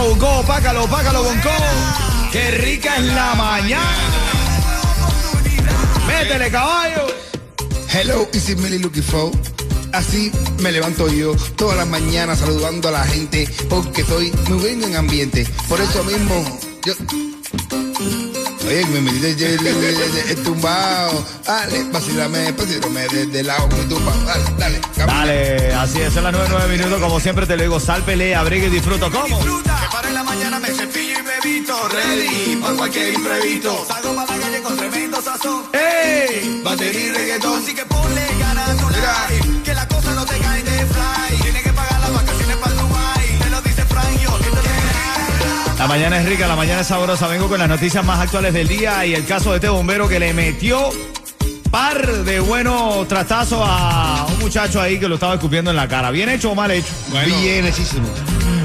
Vamos, 0.00 0.18
Bonco, 0.18 0.42
pácalo, 0.46 0.86
pácalo, 0.86 1.22
Bonco. 1.22 1.50
Qué 2.32 2.50
rica 2.52 2.96
es 2.96 3.04
la 3.04 3.34
mañana. 3.34 3.96
Métele, 6.06 6.50
caballo. 6.50 7.06
Hello, 7.92 8.26
is 8.32 8.48
it 8.48 8.58
Millie 8.60 8.78
looking 8.78 9.02
for? 9.02 9.30
Así 9.92 10.32
me 10.60 10.72
levanto 10.72 11.06
yo 11.08 11.34
todas 11.56 11.76
las 11.76 11.86
mañanas 11.86 12.38
saludando 12.38 12.88
a 12.88 12.92
la 12.92 13.04
gente 13.04 13.46
porque 13.68 14.00
estoy 14.00 14.32
muy 14.48 14.58
bien 14.64 14.82
en 14.84 14.96
ambiente. 14.96 15.46
Por 15.68 15.78
eso 15.80 16.02
mismo, 16.04 16.60
yo. 16.86 16.94
Oye, 18.66 18.86
me 18.86 19.00
metiste 19.00 19.54
el 20.30 20.42
tumbado. 20.42 21.26
Dale, 21.44 21.84
vacílame, 21.92 22.52
vacílame 22.52 23.08
desde 23.08 23.42
lado, 23.42 23.68
muy 23.68 23.84
tumbado. 23.86 24.24
Dale, 24.24 24.44
dale. 24.56 24.80
camina. 24.96 25.18
Dale, 25.18 25.74
así 25.74 26.00
es, 26.00 26.14
son 26.14 26.24
las 26.24 26.32
9, 26.32 26.48
9 26.50 26.76
minutos. 26.78 27.00
Como 27.00 27.20
siempre 27.20 27.46
te 27.46 27.56
lo 27.56 27.62
digo, 27.64 27.80
sal, 27.80 28.02
pelea, 28.02 28.40
abriga 28.40 28.66
y 28.66 28.70
disfruto. 28.70 29.10
¿Cómo? 29.10 29.40
La 29.66 29.79
mañana 30.30 30.60
me 30.60 30.68
cepillo 30.68 31.18
y 31.18 31.22
me 31.22 31.36
visto. 31.42 31.74
Ready 31.88 32.56
para 32.62 32.74
cualquier 32.76 33.14
imprevisto. 33.14 33.84
Salgo 33.86 34.14
para 34.14 34.36
la 34.36 34.42
calle 34.42 34.62
con 34.62 34.76
tremendo 34.76 35.20
sazón. 35.20 35.64
¡Ey! 35.72 36.60
Batería 36.62 37.06
y 37.06 37.10
reggaetón. 37.10 37.62
Así 37.62 37.74
que 37.74 37.84
ponle 37.84 38.26
ganas 38.38 38.68
a 38.70 38.76
tu 38.76 38.88
life. 38.90 39.62
Que 39.64 39.74
la 39.74 39.88
cosa 39.88 40.14
no 40.14 40.24
te 40.24 40.38
cae 40.38 40.62
de 40.62 40.86
fly. 40.86 41.36
Tienes 41.42 41.62
que 41.62 41.72
pagar 41.72 42.00
las 42.00 42.12
vacaciones 42.12 42.56
para 42.58 42.74
Dubai. 42.74 43.38
Te 43.42 43.50
lo 43.50 43.62
dice 43.62 43.84
Frank 43.86 44.20
yo. 44.22 44.30
La 45.78 45.86
mañana 45.86 46.20
es 46.20 46.28
rica, 46.28 46.46
la 46.46 46.56
mañana 46.56 46.82
es 46.82 46.86
sabrosa. 46.86 47.26
Vengo 47.26 47.48
con 47.48 47.58
las 47.58 47.68
noticias 47.68 48.04
más 48.04 48.20
actuales 48.20 48.54
del 48.54 48.68
día 48.68 49.04
y 49.06 49.14
el 49.14 49.26
caso 49.26 49.50
de 49.50 49.56
este 49.56 49.68
bombero 49.68 50.08
que 50.08 50.20
le 50.20 50.32
metió 50.32 50.90
par 51.70 52.06
de 52.24 52.40
buenos 52.40 53.06
tratazos 53.08 53.60
a 53.62 54.26
un 54.32 54.38
muchacho 54.40 54.80
ahí 54.80 54.98
que 54.98 55.08
lo 55.08 55.14
estaba 55.14 55.34
escupiendo 55.34 55.70
en 55.70 55.76
la 55.76 55.88
cara. 55.88 56.10
¿Bien 56.10 56.28
hecho 56.28 56.52
o 56.52 56.54
mal 56.54 56.70
hecho? 56.70 56.92
Bien 57.10 57.66
hechísimo. 57.66 58.06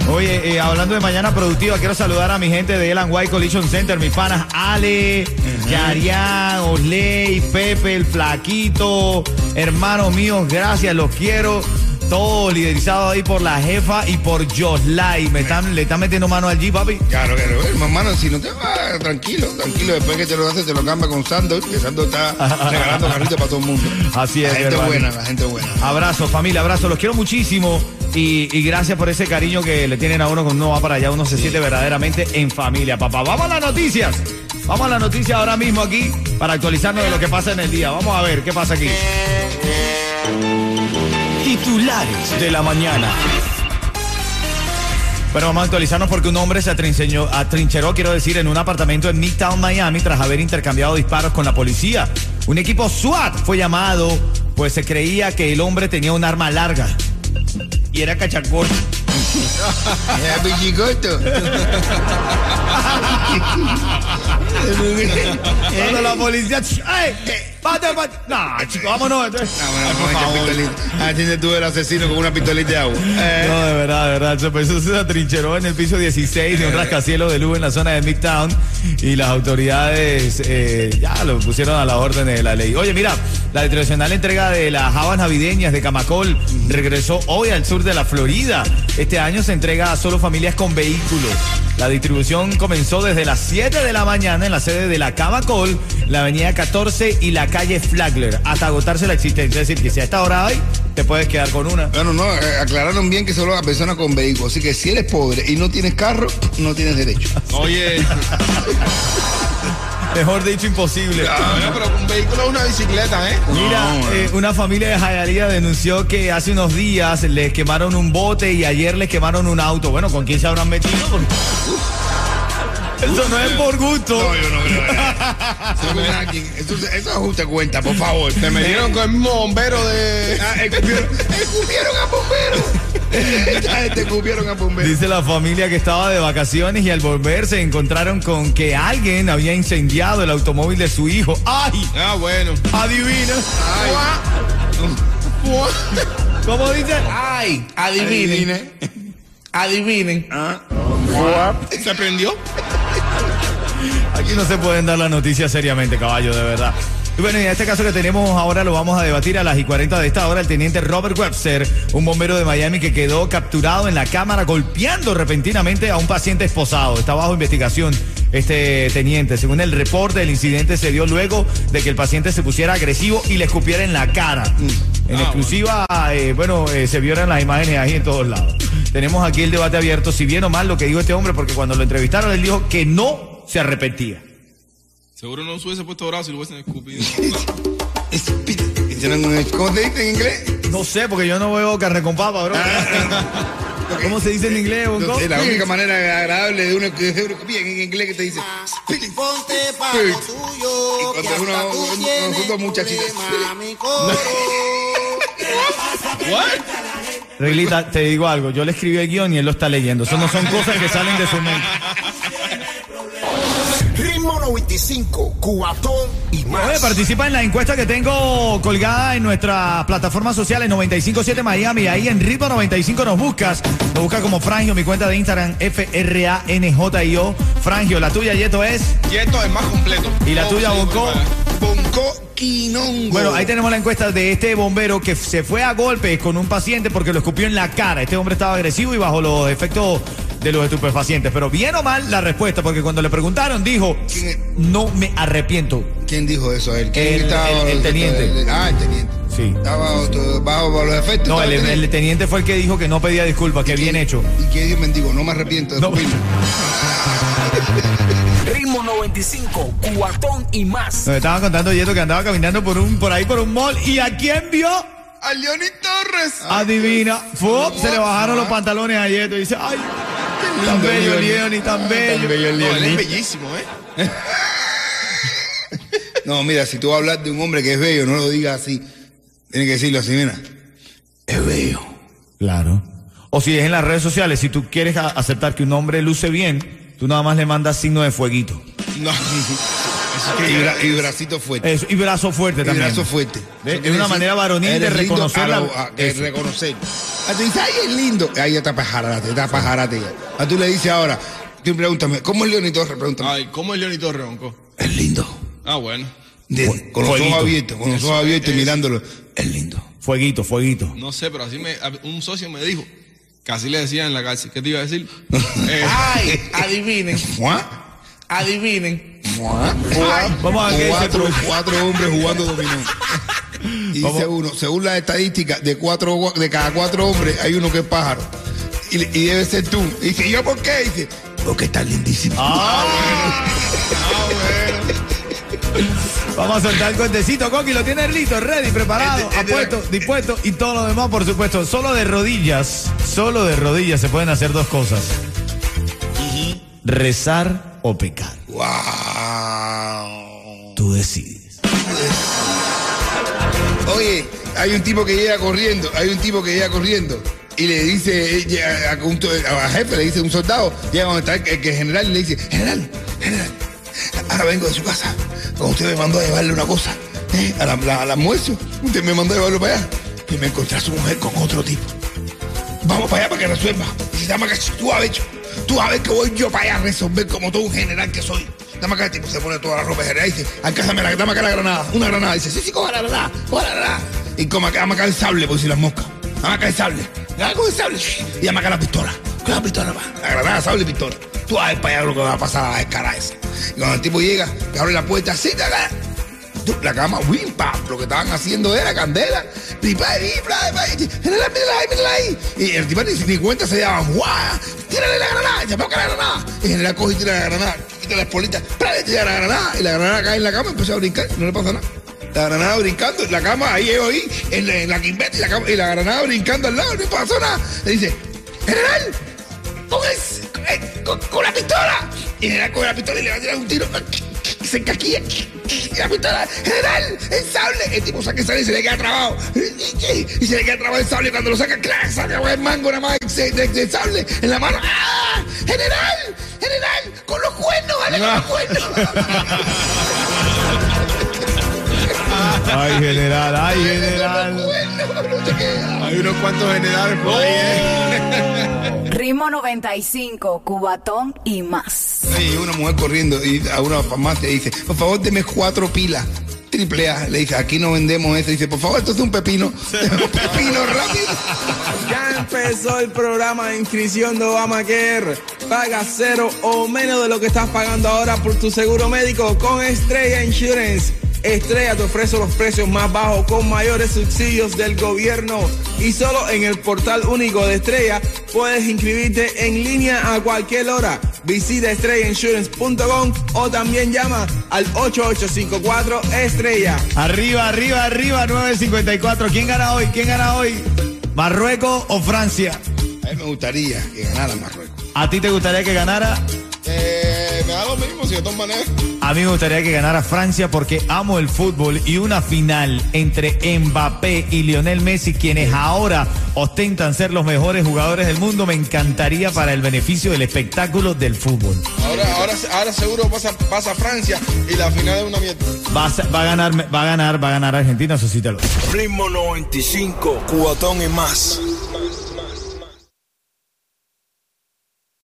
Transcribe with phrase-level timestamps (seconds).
[0.07, 3.67] Oye, eh, hablando de mañana productiva, quiero saludar a mi gente de Elan White Collision
[3.67, 5.25] Center, mis panas Ale,
[5.67, 9.23] Yarian, Osley, Pepe, el Flaquito,
[9.55, 11.61] hermanos míos, gracias, los quiero.
[12.09, 15.27] Todo liderizado ahí por la jefa y por Joslay.
[15.29, 16.97] Me están, le están metiendo mano allí, papi.
[17.09, 17.61] Claro, claro.
[17.63, 19.93] Eh, Hermano, si no te vas, tranquilo, tranquilo.
[19.95, 22.33] Después que te lo haces, te lo cambia con Sando, que Sando está
[22.69, 23.83] regalando carritos para todo el mundo.
[24.15, 24.87] Así es, La gente hermano.
[24.87, 25.67] buena, la gente buena.
[25.81, 26.87] Abrazo, familia, abrazo.
[26.89, 27.81] Los quiero muchísimo
[28.13, 30.95] y, y gracias por ese cariño que le tienen a uno cuando uno va para
[30.95, 31.09] allá.
[31.11, 33.23] Uno se siente verdaderamente en familia, papá.
[33.23, 34.15] Vamos a las noticias.
[34.67, 37.71] Vamos a las noticias ahora mismo aquí para actualizarnos de lo que pasa en el
[37.71, 37.89] día.
[37.91, 38.89] Vamos a ver qué pasa aquí.
[41.45, 43.07] Titulares de la mañana.
[45.31, 49.09] Bueno, vamos a actualizarnos porque un hombre se atrincheñó- atrincheró, quiero decir, en un apartamento
[49.09, 52.09] en Midtown, Miami, tras haber intercambiado disparos con la policía.
[52.47, 54.09] Un equipo SWAT fue llamado,
[54.55, 56.87] pues se creía que el hombre tenía un arma larga.
[57.93, 58.67] Y era cachacón.
[60.23, 61.19] Era pichicoto.
[65.77, 66.59] Cuando la policía.
[67.65, 68.15] ¡Pate, pate!
[68.27, 68.37] No,
[68.69, 69.25] chico, vámonos.
[69.25, 69.59] entonces.
[69.59, 70.47] Ah, bueno, Ay, por vamos a echar favor.
[70.47, 71.13] pistolita.
[71.15, 72.93] Tiene tú el asesino con una pistolita de agua.
[73.03, 74.37] Eh, No, de verdad, de verdad.
[74.37, 77.71] Se, pues, se atrincheró en el piso 16 de un rascacielos de luz en la
[77.71, 78.51] zona de Midtown
[79.01, 82.75] y las autoridades eh, ya lo pusieron a la orden de la ley.
[82.75, 83.15] Oye, mira,
[83.51, 86.37] la tradicional entrega de las habas navideñas de Camacol
[86.69, 88.63] regresó hoy al sur de la Florida.
[88.97, 91.31] Este año se entrega a solo familias con vehículos.
[91.77, 95.77] La distribución comenzó desde las 7 de la mañana en la sede de la Camacol,
[96.07, 99.61] la avenida 14 y la calle Flagler, hasta agotarse la existencia.
[99.61, 100.61] Es decir, que si a esta hora hay,
[100.93, 101.87] te puedes quedar con una.
[101.87, 104.53] Bueno, no, eh, aclararon bien que solo a personas con vehículos.
[104.53, 106.27] Así que si eres pobre y no tienes carro,
[106.57, 107.27] no tienes derecho.
[107.51, 107.97] Oye,
[110.13, 111.23] Mejor dicho, imposible.
[111.23, 113.37] bueno, pero un vehículo es una bicicleta, ¿eh?
[113.51, 118.53] Mira, eh, una familia de Jayalía denunció que hace unos días les quemaron un bote
[118.53, 119.91] y ayer les quemaron un auto.
[119.91, 120.95] Bueno, ¿con quién se habrán metido?
[123.01, 124.17] Eso no es por gusto.
[124.17, 124.83] No, yo no creo.
[126.57, 128.31] Eso, eso, eso ajuste cuenta, por favor.
[128.31, 130.39] Se metieron con el mismo bombero de.
[130.41, 131.03] Ah, escupieron,
[131.41, 132.61] escupieron a bomberos.
[133.95, 134.89] Escupieron a bomberos.
[134.89, 139.29] Dice la familia que estaba de vacaciones y al volver se encontraron con que alguien
[139.29, 141.39] había incendiado el automóvil de su hijo.
[141.45, 141.89] ¡Ay!
[141.95, 142.53] Ah, bueno.
[142.71, 143.33] Adivina.
[146.45, 146.93] ¿Cómo dice?
[147.09, 148.71] Ay, adivinen.
[149.51, 150.27] Adivinen.
[151.83, 152.33] ¿Se prendió?
[154.13, 156.73] Aquí no se pueden dar las noticias seriamente, caballo, de verdad.
[157.17, 159.57] Y bueno, y en este caso que tenemos ahora lo vamos a debatir a las
[159.57, 160.41] y 40 de esta hora.
[160.41, 165.13] El teniente Robert Webster, un bombero de Miami que quedó capturado en la cámara golpeando
[165.13, 166.99] repentinamente a un paciente esposado.
[166.99, 167.93] Está bajo investigación
[168.33, 169.37] este teniente.
[169.37, 173.21] Según el reporte, el incidente se dio luego de que el paciente se pusiera agresivo
[173.29, 174.43] y le escupiera en la cara.
[175.07, 178.57] En exclusiva, eh, bueno, eh, se vieron las imágenes ahí en todos lados.
[178.91, 181.53] Tenemos aquí el debate abierto, si bien o mal lo que dijo este hombre, porque
[181.53, 184.24] cuando lo entrevistaron él dijo que no se arrepentía.
[185.15, 187.01] Seguro no se hubiese puesto brazo y lo hubiesen escupido.
[188.11, 188.63] Espíritu.
[188.99, 190.43] ¿Tienen un- ¿Cómo te dice en inglés?
[190.71, 192.55] No sé, porque yo no veo carne con papa, bro.
[194.03, 194.89] ¿Cómo se dice en inglés?
[194.89, 198.23] No sé, la única manera agradable de uno que uno bien en inglés que te
[198.23, 198.41] dice
[198.89, 199.13] Spirit.
[199.15, 199.97] Ponte pa' Sí.
[200.09, 202.59] lo tuyo, Y cuando uno- nosotros
[203.57, 204.17] mi coro.
[207.39, 208.49] Reglita, te digo algo.
[208.49, 210.03] Yo le escribí el guion y él lo está leyendo.
[210.05, 211.67] Eso no son cosas que salen de su mente.
[214.25, 216.67] Ritmo 95, Cubatón y más.
[216.67, 221.85] Oye, participa en la encuesta que tengo colgada en nuestras plataformas sociales 957 Miami.
[221.85, 223.61] Ahí en Ritmo 95 nos buscas.
[223.93, 227.35] Nos busca como Frangio, mi cuenta de Instagram, F-R-A-N-J-I-O.
[227.61, 228.95] Frangio, la tuya, Yeto, es.
[229.11, 230.09] Y esto es más completo.
[230.25, 231.11] ¿Y la Todo tuya, sí, Bonco?
[231.61, 233.11] Bonco Quinongo.
[233.11, 236.47] Bueno, ahí tenemos la encuesta de este bombero que se fue a golpes con un
[236.47, 238.01] paciente porque lo escupió en la cara.
[238.01, 240.01] Este hombre estaba agresivo y bajo los efectos
[240.45, 241.31] de los estupefacientes.
[241.33, 243.97] Pero bien o mal la respuesta, porque cuando le preguntaron dijo,
[244.57, 245.83] no me arrepiento.
[246.07, 246.91] ¿Quién dijo eso él?
[246.93, 248.45] ¿Quién El- estaba el- el teniente.
[248.49, 249.13] Ah, el teniente.
[249.35, 249.53] Sí.
[249.57, 251.27] Estaba bajo, tu- bajo- bajo los efectos.
[251.27, 251.73] No, el, teniente.
[251.73, 254.23] el teniente fue el que dijo que no pedía disculpas, que bien hecho.
[254.39, 255.91] Y que Dios bendigo, no me arrepiento de No.
[258.53, 261.07] Ritmo 95, Cubatón y más.
[261.07, 263.99] Nos estaban contando Yeto que andaba caminando por un por ahí por un mall y
[263.99, 264.69] a quién vio?
[264.69, 266.33] A Leoni Torres.
[266.47, 269.77] Adivina, Fue, se le bajaron los pantalones a Yeto y dice, ay,
[270.63, 271.59] tan bello Leoni.
[271.59, 272.19] Tan bello.
[272.19, 273.47] Tan bello el No, él es bellísimo,
[273.97, 274.09] ¿eh?
[276.25, 278.29] No, mira, si tú vas a hablar de un hombre que es bello, no lo
[278.29, 278.81] digas así.
[279.51, 280.35] Tienes que decirlo así, mira.
[281.27, 281.79] Es bello.
[282.39, 282.81] Claro.
[283.29, 286.29] O si es en las redes sociales, si tú quieres aceptar que un hombre luce
[286.29, 288.59] bien, tú nada más le mandas signo de fueguito.
[288.99, 289.11] No.
[290.47, 291.73] Y, bra- y bracito fuerte.
[291.73, 292.85] Eso, y brazo fuerte Y también.
[292.87, 293.39] brazo fuerte.
[293.63, 296.21] Quiere una manera varonil de reconocer a la- a- de eso.
[296.21, 296.75] reconocer.
[297.27, 298.29] Ah, tú dices, ay, es lindo.
[298.37, 300.13] Ahí ya está pajarate, está pajarate ya.
[300.37, 301.19] Ah, tú le dices ahora,
[301.63, 302.97] tú pregúntame, ¿cómo es Leoni Torres?
[302.97, 303.29] Pregúntame.
[303.29, 304.55] Ay, ¿cómo es Leoni Torre, Bonco?
[304.77, 305.27] Es lindo.
[305.65, 306.05] Ah, bueno.
[306.47, 307.29] De- con los fueguito.
[307.35, 309.01] ojos abiertos, con los ojos abiertos y mirándolo.
[309.35, 309.83] Es lindo.
[309.99, 310.93] Fueguito, fueguito.
[310.95, 312.85] No sé, pero así me, un socio me dijo.
[313.47, 314.51] Así le decía en la cárcel.
[314.51, 315.07] ¿Qué te iba a decir?
[315.67, 317.17] Eh, Ay, adivinen,
[318.27, 319.14] adivinen.
[320.41, 322.71] Vamos a ver cuatro, cuatro hombres jugando dominó.
[323.63, 327.79] Y dice uno, según las estadísticas, de cuatro de cada cuatro hombres hay uno que
[327.79, 328.21] es pájaro.
[328.91, 329.81] Y, y debe ser tú.
[330.01, 330.81] Y dice, ¿y yo por qué?
[330.81, 331.09] Y dice,
[331.45, 332.35] porque estás lindísimo.
[332.37, 332.85] Ah,
[336.37, 340.73] Vamos a soltar el cuentecito, Coqui, lo tiene listo, ready, preparado, apuesto, dispuesto y todo
[340.75, 341.65] lo demás, por supuesto.
[341.65, 345.01] Solo de rodillas, solo de rodillas se pueden hacer dos cosas.
[346.83, 348.33] Rezar o pecar.
[348.55, 348.65] Wow.
[350.75, 351.59] Tú decides.
[353.95, 354.25] Oye,
[354.57, 357.21] hay un tipo que llega corriendo, hay un tipo que llega corriendo
[357.57, 358.91] y le dice eh, a,
[359.65, 362.37] a jefe, le dice un soldado, llega donde está el, que general y le dice,
[362.49, 362.89] general,
[363.21, 363.49] general,
[364.29, 365.13] ahora vengo de su casa,
[365.57, 366.91] como usted me mandó a llevarle una cosa,
[367.33, 367.53] ¿eh?
[367.59, 369.87] a la- la- al almuerzo, usted me mandó a llevarlo para allá
[370.29, 371.83] y me encontré a su mujer con otro tipo.
[372.83, 373.85] Vamos para allá para que resuelva.
[374.13, 375.11] Y dice, dame acá, tú ver,
[375.67, 378.21] tú a ver que voy yo para allá a resolver como todo un general que
[378.21, 378.45] soy.
[378.81, 381.15] Dame acá, el tipo se pone toda la ropa de general y dice, alcázame la,
[381.15, 382.33] dame acá la granada, una granada.
[382.33, 383.99] dice, sí, sí, coja la granada, coja la granada.
[384.37, 386.05] Y como acá, dame acá el sable, por si las moscas.
[386.41, 387.07] Dame acá el sable.
[387.37, 387.99] Dame el sable.
[388.41, 389.13] Y dame acá la pistola.
[389.43, 390.01] Con la pistola, va.
[390.21, 391.15] La granada, sable y pistola.
[391.47, 393.33] Tú a ver para allá lo que va a pasar a la descara esa.
[393.75, 395.89] Y cuando el tipo llega, que abre la puerta, así, acá.
[396.81, 399.45] La cama, wim, pam, lo que estaban haciendo era candela.
[402.57, 404.59] Y el tipo ni, cuenta se daba, ¡guau!
[404.89, 405.63] ¡Tírale la granada!
[405.67, 406.45] ¡Ya la granada!
[406.63, 408.99] Y general coge y tira la granada, quita la espolita, ¡pra!
[408.99, 409.73] y tira la granada.
[409.79, 411.87] Y la granada cae en la cama y empezó a brincar, no le pasa nada.
[412.33, 416.21] La granada brincando, la cama, ahí yo ahí, en la, en quimbeta y la, granada
[416.23, 417.59] brincando al lado, no le pasó nada.
[417.85, 418.15] Le dice,
[418.65, 419.11] ¡General!
[419.89, 422.09] con, el- con, con- con la pistola.
[422.41, 423.85] Y general coge la pistola y le va a tirar un tiro.
[424.75, 425.21] Se encaquilla.
[425.69, 427.95] Y la pistola, general, el sable.
[427.95, 429.37] El tipo saca el sable y se le queda trabado.
[429.55, 431.29] Y se le queda trabado el sable.
[431.29, 434.77] Y cuando lo saca, clac, saca el mango nada más de sable en la mano.
[434.83, 435.41] ¡Ah!
[435.65, 436.35] ¡General!
[436.59, 437.23] ¡General!
[437.25, 437.97] ¡Con los cuernos!
[438.01, 438.83] ¡Dale con los cuernos!
[442.77, 444.55] Ay, general, ay, general.
[444.57, 444.67] No
[445.45, 446.05] te queda.
[446.05, 449.03] hay unos cuantos generales por ahí, ¿eh?
[449.11, 452.24] Ritmo 95, Cubatón y más.
[452.39, 456.25] Y una mujer corriendo y a una farmacia dice, por favor, deme cuatro pilas.
[456.69, 457.27] triple A.
[457.29, 458.51] Le dije, aquí no vendemos eso.
[458.51, 459.67] Dice, por favor, esto es un pepino.
[459.93, 461.27] un pepino rápido.
[462.09, 465.37] Ya empezó el programa de inscripción de Obamacare.
[465.69, 469.81] Paga cero o menos de lo que estás pagando ahora por tu seguro médico con
[469.81, 471.24] Estrella Insurance.
[471.53, 475.59] Estrella te ofrece los precios más bajos con mayores subsidios del gobierno.
[475.99, 478.21] Y solo en el portal único de Estrella
[478.51, 481.19] puedes inscribirte en línea a cualquier hora.
[481.43, 486.97] Visita estrellainsurance.com o también llama al 8854 Estrella.
[487.15, 489.47] Arriba, arriba, arriba, 954.
[489.51, 490.07] ¿Quién gana hoy?
[490.07, 490.73] ¿Quién gana hoy?
[491.35, 492.79] ¿Marruecos o Francia?
[493.23, 495.05] A mí me gustaría que ganara Marruecos.
[495.13, 496.37] ¿A ti te gustaría que ganara?
[496.85, 497.34] Eh,
[497.65, 498.85] me da lo mismo, si de todas maneras.
[499.21, 503.57] A mí me gustaría que ganara Francia porque amo el fútbol y una final entre
[503.79, 509.51] Mbappé y Lionel Messi, quienes ahora ostentan ser los mejores jugadores del mundo, me encantaría
[509.51, 511.75] para el beneficio del espectáculo del fútbol.
[512.03, 515.65] Ahora, ahora, ahora seguro pasa, pasa Francia y la final es una mierda.
[515.95, 518.51] Va a, va a ganar, va a ganar, va a ganar Argentina, eso sí te
[518.51, 518.59] lo.
[518.91, 521.59] Ritmo 95, cubatón y más.